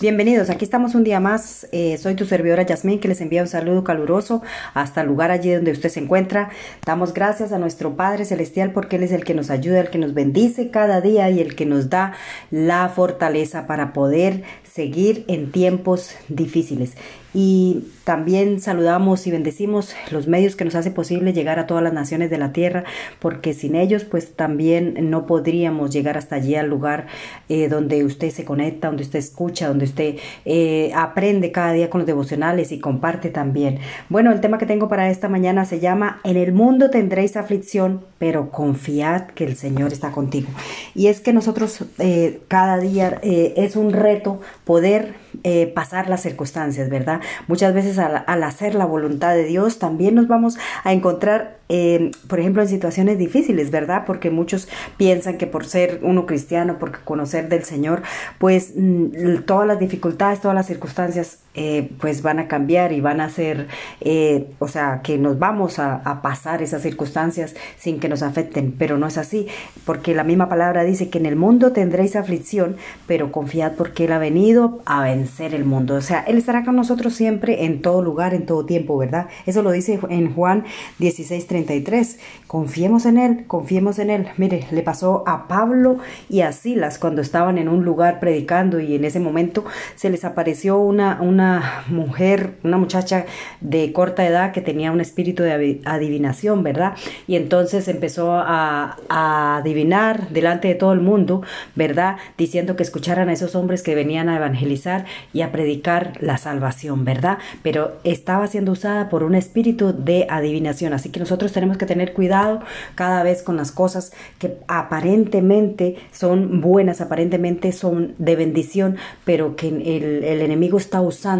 Bienvenidos, 0.00 0.50
aquí 0.50 0.64
estamos 0.64 0.94
un 0.94 1.04
día 1.04 1.20
más. 1.20 1.68
Eh, 1.70 1.96
soy 1.96 2.16
tu 2.16 2.26
servidora 2.26 2.64
Yasmín 2.64 2.98
que 2.98 3.08
les 3.08 3.20
envía 3.20 3.40
un 3.40 3.48
saludo 3.48 3.84
caluroso 3.84 4.42
hasta 4.74 5.00
el 5.00 5.06
lugar 5.06 5.30
allí 5.30 5.52
donde 5.52 5.70
usted 5.70 5.88
se 5.88 6.00
encuentra. 6.00 6.50
Damos 6.84 7.14
gracias 7.14 7.52
a 7.52 7.58
nuestro 7.58 7.96
Padre 7.96 8.24
Celestial 8.24 8.72
porque 8.72 8.96
Él 8.96 9.04
es 9.04 9.12
el 9.12 9.24
que 9.24 9.32
nos 9.32 9.48
ayuda, 9.48 9.80
el 9.80 9.88
que 9.88 9.98
nos 9.98 10.12
bendice 10.12 10.70
cada 10.70 11.00
día 11.00 11.30
y 11.30 11.40
el 11.40 11.54
que 11.54 11.66
nos 11.66 11.88
da 11.88 12.12
la 12.50 12.88
fortaleza 12.88 13.66
para 13.66 13.92
poder 13.92 14.42
seguir 14.64 15.24
en 15.28 15.50
tiempos 15.52 16.10
difíciles. 16.28 16.92
Y 17.38 17.84
también 18.04 18.60
saludamos 18.60 19.26
y 19.26 19.30
bendecimos 19.30 19.94
los 20.10 20.26
medios 20.26 20.56
que 20.56 20.64
nos 20.64 20.74
hace 20.74 20.90
posible 20.90 21.34
llegar 21.34 21.58
a 21.58 21.66
todas 21.66 21.82
las 21.82 21.92
naciones 21.92 22.30
de 22.30 22.38
la 22.38 22.54
tierra, 22.54 22.84
porque 23.18 23.52
sin 23.52 23.74
ellos 23.74 24.04
pues 24.04 24.32
también 24.34 25.10
no 25.10 25.26
podríamos 25.26 25.90
llegar 25.90 26.16
hasta 26.16 26.36
allí 26.36 26.54
al 26.54 26.68
lugar 26.68 27.08
eh, 27.50 27.68
donde 27.68 28.04
usted 28.04 28.30
se 28.30 28.46
conecta, 28.46 28.86
donde 28.86 29.02
usted 29.02 29.18
escucha, 29.18 29.68
donde 29.68 29.84
usted 29.84 30.16
eh, 30.46 30.92
aprende 30.94 31.52
cada 31.52 31.72
día 31.72 31.90
con 31.90 31.98
los 31.98 32.06
devocionales 32.06 32.72
y 32.72 32.78
comparte 32.78 33.28
también. 33.28 33.80
Bueno, 34.08 34.32
el 34.32 34.40
tema 34.40 34.56
que 34.56 34.64
tengo 34.64 34.88
para 34.88 35.10
esta 35.10 35.28
mañana 35.28 35.66
se 35.66 35.78
llama 35.78 36.20
En 36.24 36.38
el 36.38 36.52
mundo 36.54 36.88
tendréis 36.88 37.36
aflicción, 37.36 38.00
pero 38.18 38.50
confiad 38.50 39.26
que 39.26 39.44
el 39.44 39.56
Señor 39.56 39.92
está 39.92 40.10
contigo. 40.10 40.48
Y 40.94 41.08
es 41.08 41.20
que 41.20 41.34
nosotros 41.34 41.84
eh, 41.98 42.40
cada 42.48 42.78
día 42.78 43.20
es 43.22 43.76
un 43.76 43.92
reto 43.92 44.40
poder 44.64 45.26
pasar 45.74 46.08
las 46.08 46.22
circunstancias, 46.22 46.88
¿verdad? 46.88 47.20
Muchas 47.48 47.74
veces 47.74 47.98
al, 47.98 48.42
hacer 48.42 48.74
la 48.74 48.84
voluntad 48.84 49.34
de 49.34 49.44
Dios 49.44 49.78
también 49.78 50.14
nos 50.14 50.28
vamos 50.28 50.58
a 50.84 50.92
encontrar, 50.92 51.58
eh, 51.68 52.10
por 52.28 52.40
ejemplo, 52.40 52.62
en 52.62 52.68
situaciones 52.68 53.18
difíciles, 53.18 53.70
¿verdad? 53.70 54.04
Porque 54.06 54.30
muchos 54.30 54.68
piensan 54.96 55.38
que 55.38 55.46
por 55.46 55.64
ser 55.66 56.00
uno 56.02 56.26
cristiano, 56.26 56.78
por 56.78 57.00
conocer 57.00 57.48
del 57.48 57.64
Señor, 57.64 58.02
pues 58.38 58.72
mm, 58.76 59.42
todas 59.46 59.66
las 59.66 59.78
dificultades, 59.78 60.40
todas 60.40 60.54
las 60.54 60.66
circunstancias, 60.66 61.38
eh, 61.56 61.90
pues 62.00 62.22
van 62.22 62.38
a 62.38 62.48
cambiar 62.48 62.92
y 62.92 63.00
van 63.00 63.20
a 63.20 63.28
ser, 63.28 63.68
eh, 64.00 64.46
o 64.58 64.68
sea, 64.68 65.00
que 65.02 65.18
nos 65.18 65.38
vamos 65.38 65.78
a, 65.78 65.96
a 65.96 66.22
pasar 66.22 66.62
esas 66.62 66.82
circunstancias 66.82 67.54
sin 67.76 67.98
que 67.98 68.08
nos 68.08 68.22
afecten, 68.22 68.74
pero 68.78 68.98
no 68.98 69.06
es 69.06 69.18
así, 69.18 69.48
porque 69.84 70.14
la 70.14 70.24
misma 70.24 70.48
palabra 70.48 70.84
dice 70.84 71.08
que 71.08 71.18
en 71.18 71.26
el 71.26 71.36
mundo 71.36 71.72
tendréis 71.72 72.16
aflicción, 72.16 72.76
pero 73.06 73.32
confiad 73.32 73.72
porque 73.72 74.04
Él 74.04 74.12
ha 74.12 74.18
venido 74.18 74.80
a 74.84 75.02
vencer 75.02 75.54
el 75.54 75.64
mundo, 75.64 75.96
o 75.96 76.00
sea, 76.00 76.20
Él 76.20 76.38
estará 76.38 76.64
con 76.64 76.76
nosotros 76.76 77.14
siempre, 77.14 77.64
en 77.64 77.82
todo 77.82 78.02
lugar, 78.02 78.34
en 78.34 78.46
todo 78.46 78.66
tiempo, 78.66 78.96
¿verdad? 78.96 79.28
Eso 79.46 79.62
lo 79.62 79.70
dice 79.70 79.98
en 80.08 80.34
Juan 80.34 80.64
16:33. 80.98 82.18
Confiemos 82.46 83.06
en 83.06 83.18
Él, 83.18 83.44
confiemos 83.46 83.98
en 83.98 84.10
Él. 84.10 84.28
Mire, 84.36 84.66
le 84.70 84.82
pasó 84.82 85.24
a 85.26 85.48
Pablo 85.48 85.98
y 86.28 86.42
a 86.42 86.52
Silas 86.52 86.98
cuando 86.98 87.22
estaban 87.22 87.58
en 87.58 87.68
un 87.68 87.84
lugar 87.84 88.20
predicando 88.20 88.80
y 88.80 88.94
en 88.94 89.04
ese 89.04 89.20
momento 89.20 89.64
se 89.94 90.10
les 90.10 90.24
apareció 90.24 90.78
una, 90.78 91.20
una 91.20 91.45
mujer, 91.88 92.54
una 92.62 92.76
muchacha 92.76 93.26
de 93.60 93.92
corta 93.92 94.26
edad 94.26 94.52
que 94.52 94.60
tenía 94.60 94.92
un 94.92 95.00
espíritu 95.00 95.42
de 95.42 95.80
adivinación, 95.84 96.62
¿verdad? 96.62 96.94
Y 97.26 97.36
entonces 97.36 97.88
empezó 97.88 98.32
a, 98.34 98.96
adivinar 99.08 100.28
delante 100.30 100.68
de 100.68 100.74
todo 100.74 100.92
el 100.92 101.00
mundo, 101.00 101.42
¿verdad? 101.74 102.16
Diciendo 102.36 102.76
que 102.76 102.82
escucharan 102.82 103.28
a 103.28 103.32
esos 103.32 103.54
hombres 103.54 103.82
que 103.82 103.94
venían 103.94 104.28
a 104.28 104.36
evangelizar 104.36 105.04
y 105.32 105.40
a 105.42 105.52
predicar 105.52 106.12
la 106.20 106.38
salvación, 106.38 107.04
¿verdad? 107.04 107.38
Pero 107.62 107.96
estaba 108.04 108.46
siendo 108.46 108.72
usada 108.72 109.08
por 109.08 109.22
un 109.22 109.34
espíritu 109.34 109.94
de 109.96 110.26
adivinación. 110.28 110.92
Así 110.92 111.10
que 111.10 111.20
nosotros 111.20 111.52
tenemos 111.52 111.76
que 111.78 111.86
tener 111.86 112.12
cuidado 112.12 112.60
cada 112.94 113.22
vez 113.22 113.42
con 113.42 113.56
las 113.56 113.72
cosas 113.72 114.12
que 114.38 114.56
aparentemente 114.68 115.96
son 116.12 116.60
buenas, 116.60 117.00
aparentemente 117.00 117.72
son 117.72 118.14
de 118.18 118.36
bendición, 118.36 118.96
pero 119.24 119.56
que 119.56 119.68
el, 119.68 120.24
enemigo 120.24 120.78
está 120.78 121.00
usando 121.00 121.35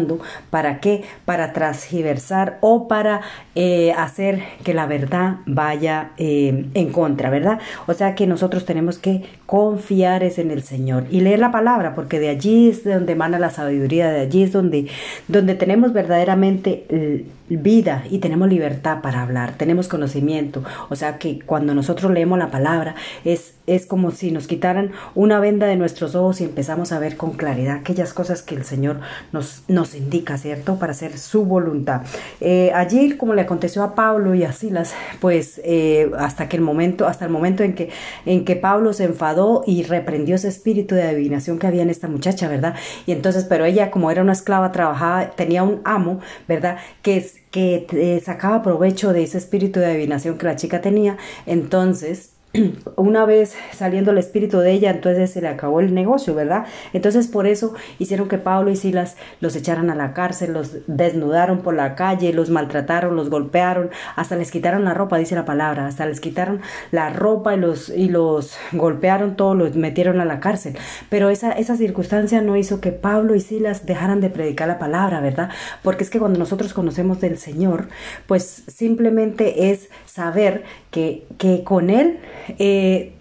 para 0.49 0.79
qué? 0.79 1.03
Para 1.25 1.53
transgiversar 1.53 2.57
o 2.61 2.87
para 2.87 3.21
eh, 3.55 3.93
hacer 3.93 4.43
que 4.63 4.73
la 4.73 4.85
verdad 4.85 5.37
vaya 5.45 6.11
eh, 6.17 6.67
en 6.73 6.91
contra, 6.91 7.29
¿verdad? 7.29 7.59
O 7.87 7.93
sea 7.93 8.15
que 8.15 8.27
nosotros 8.27 8.65
tenemos 8.65 8.97
que 8.97 9.23
confiar 9.45 10.23
es 10.23 10.39
en 10.39 10.51
el 10.51 10.63
Señor 10.63 11.05
y 11.09 11.21
leer 11.21 11.39
la 11.39 11.51
palabra, 11.51 11.95
porque 11.95 12.19
de 12.19 12.29
allí 12.29 12.69
es 12.69 12.83
de 12.83 12.93
donde 12.93 13.13
emana 13.13 13.39
la 13.39 13.49
sabiduría, 13.49 14.09
de 14.09 14.21
allí 14.21 14.43
es 14.43 14.51
donde, 14.51 14.87
donde 15.27 15.55
tenemos 15.55 15.93
verdaderamente 15.93 17.25
vida 17.49 18.03
y 18.09 18.19
tenemos 18.19 18.49
libertad 18.49 19.01
para 19.01 19.21
hablar, 19.21 19.53
tenemos 19.57 19.87
conocimiento. 19.87 20.63
O 20.89 20.95
sea 20.95 21.17
que 21.17 21.39
cuando 21.39 21.73
nosotros 21.73 22.11
leemos 22.11 22.37
la 22.37 22.51
palabra 22.51 22.95
es, 23.23 23.55
es 23.67 23.85
como 23.85 24.11
si 24.11 24.31
nos 24.31 24.47
quitaran 24.47 24.91
una 25.15 25.39
venda 25.39 25.67
de 25.67 25.77
nuestros 25.77 26.15
ojos 26.15 26.41
y 26.41 26.43
empezamos 26.43 26.91
a 26.91 26.99
ver 26.99 27.15
con 27.15 27.31
claridad 27.31 27.77
aquellas 27.77 28.13
cosas 28.13 28.41
que 28.41 28.55
el 28.55 28.65
Señor 28.65 28.99
nos, 29.31 29.63
nos 29.67 29.86
indica, 29.95 30.37
¿cierto? 30.37 30.77
Para 30.77 30.91
hacer 30.91 31.17
su 31.17 31.45
voluntad. 31.45 32.01
Eh, 32.41 32.71
allí, 32.73 33.17
como 33.17 33.33
le 33.33 33.41
aconteció 33.41 33.83
a 33.83 33.95
Pablo 33.95 34.35
y 34.35 34.43
a 34.43 34.51
Silas, 34.51 34.93
pues 35.19 35.61
eh, 35.63 36.11
hasta 36.17 36.49
que 36.49 36.57
el 36.57 36.63
momento, 36.63 37.07
hasta 37.07 37.25
el 37.25 37.31
momento 37.31 37.63
en 37.63 37.73
que, 37.73 37.89
en 38.25 38.45
que 38.45 38.55
Pablo 38.55 38.93
se 38.93 39.05
enfadó 39.05 39.63
y 39.65 39.83
reprendió 39.83 40.35
ese 40.35 40.47
espíritu 40.47 40.95
de 40.95 41.03
adivinación 41.03 41.59
que 41.59 41.67
había 41.67 41.83
en 41.83 41.89
esta 41.89 42.07
muchacha, 42.07 42.47
¿verdad? 42.47 42.75
Y 43.05 43.11
entonces, 43.11 43.45
pero 43.45 43.65
ella, 43.65 43.91
como 43.91 44.11
era 44.11 44.21
una 44.21 44.33
esclava, 44.33 44.71
trabajaba, 44.71 45.31
tenía 45.31 45.63
un 45.63 45.81
amo, 45.83 46.19
¿verdad? 46.47 46.77
Que 47.01 47.17
es 47.17 47.35
que 47.51 48.21
sacaba 48.23 48.61
provecho 48.61 49.13
de 49.13 49.23
ese 49.23 49.37
espíritu 49.39 49.79
de 49.79 49.87
adivinación 49.87 50.37
que 50.37 50.45
la 50.45 50.55
chica 50.55 50.81
tenía. 50.81 51.17
Entonces, 51.45 52.36
una 52.95 53.25
vez 53.25 53.55
saliendo 53.73 54.11
el 54.11 54.17
espíritu 54.17 54.59
de 54.59 54.71
ella, 54.71 54.91
entonces 54.91 55.31
se 55.31 55.41
le 55.41 55.47
acabó 55.47 55.79
el 55.79 55.93
negocio, 55.93 56.35
¿verdad? 56.35 56.65
Entonces 56.93 57.27
por 57.27 57.47
eso 57.47 57.73
hicieron 57.99 58.27
que 58.27 58.37
Pablo 58.37 58.71
y 58.71 58.75
Silas 58.75 59.17
los 59.39 59.55
echaran 59.55 59.89
a 59.89 59.95
la 59.95 60.13
cárcel, 60.13 60.53
los 60.53 60.77
desnudaron 60.87 61.59
por 61.59 61.75
la 61.75 61.95
calle, 61.95 62.33
los 62.33 62.49
maltrataron, 62.49 63.15
los 63.15 63.29
golpearon, 63.29 63.89
hasta 64.15 64.35
les 64.35 64.51
quitaron 64.51 64.83
la 64.83 64.93
ropa, 64.93 65.17
dice 65.17 65.35
la 65.35 65.45
palabra, 65.45 65.87
hasta 65.87 66.05
les 66.05 66.19
quitaron 66.19 66.61
la 66.91 67.09
ropa 67.09 67.55
y 67.55 67.59
los, 67.59 67.89
y 67.89 68.09
los 68.09 68.57
golpearon, 68.71 69.35
todos 69.35 69.57
los 69.57 69.75
metieron 69.75 70.21
a 70.21 70.25
la 70.25 70.39
cárcel. 70.39 70.77
Pero 71.09 71.29
esa, 71.29 71.51
esa 71.51 71.75
circunstancia 71.75 72.41
no 72.41 72.57
hizo 72.57 72.81
que 72.81 72.91
Pablo 72.91 73.35
y 73.35 73.41
Silas 73.41 73.85
dejaran 73.85 74.21
de 74.21 74.29
predicar 74.29 74.67
la 74.67 74.79
palabra, 74.79 75.21
¿verdad? 75.21 75.49
Porque 75.83 76.03
es 76.03 76.09
que 76.09 76.19
cuando 76.19 76.39
nosotros 76.39 76.73
conocemos 76.73 77.21
del 77.21 77.37
Señor, 77.37 77.89
pues 78.25 78.63
simplemente 78.67 79.71
es 79.71 79.89
saber 80.05 80.63
que, 80.91 81.25
que 81.37 81.63
con 81.63 81.89
Él 81.89 82.19
eh, 82.59 83.13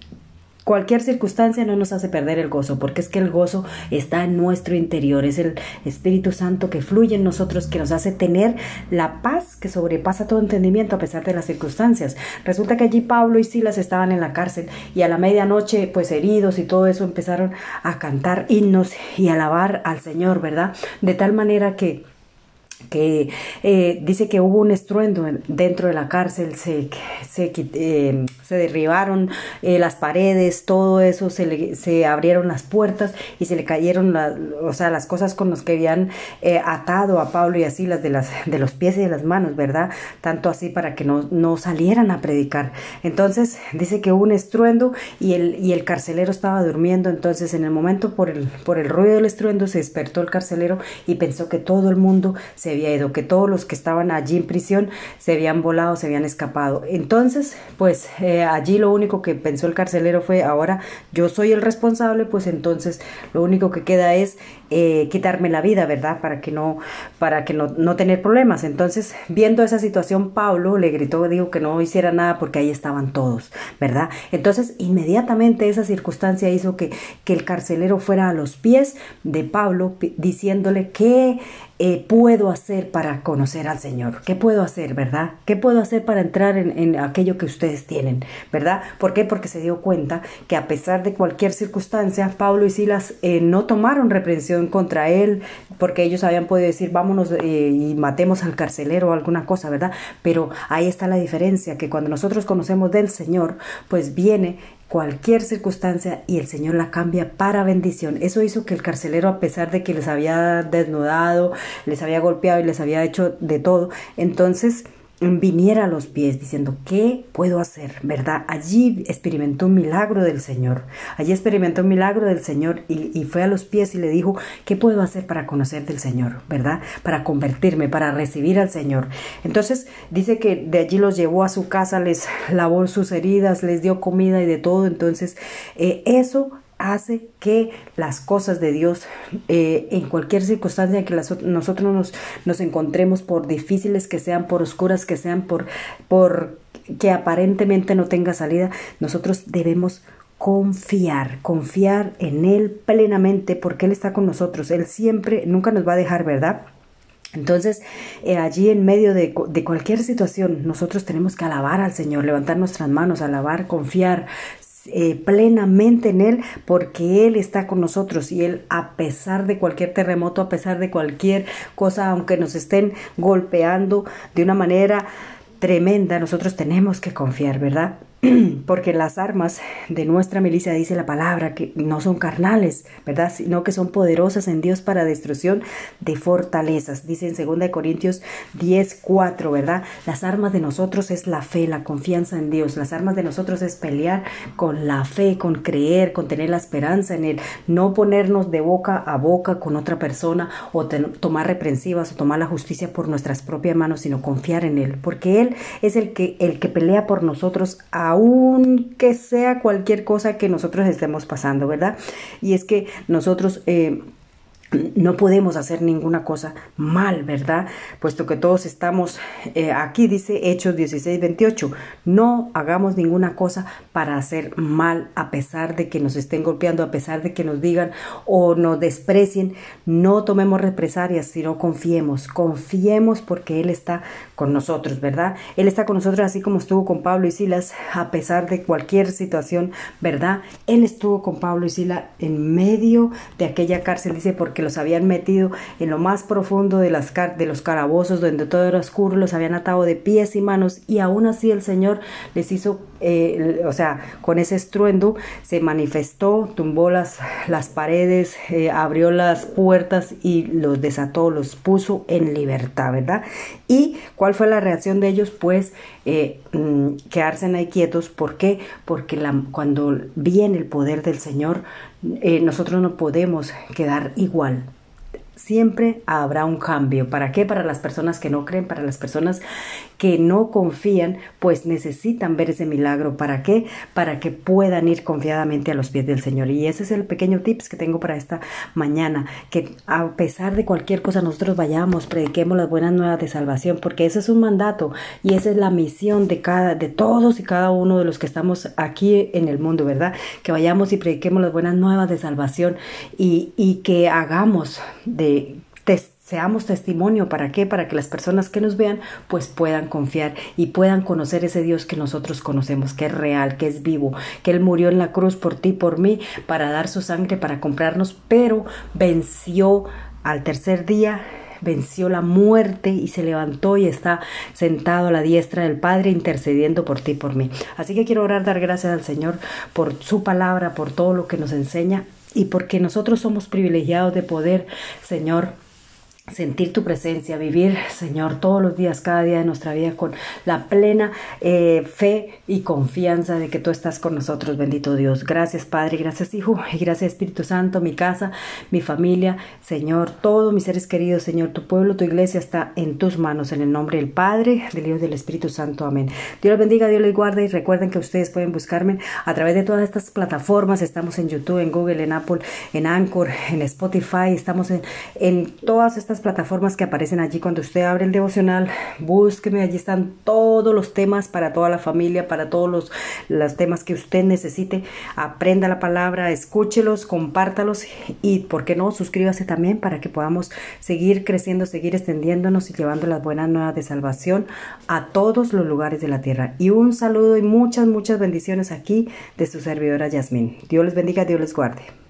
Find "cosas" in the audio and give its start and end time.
35.06-35.34, 138.21-138.61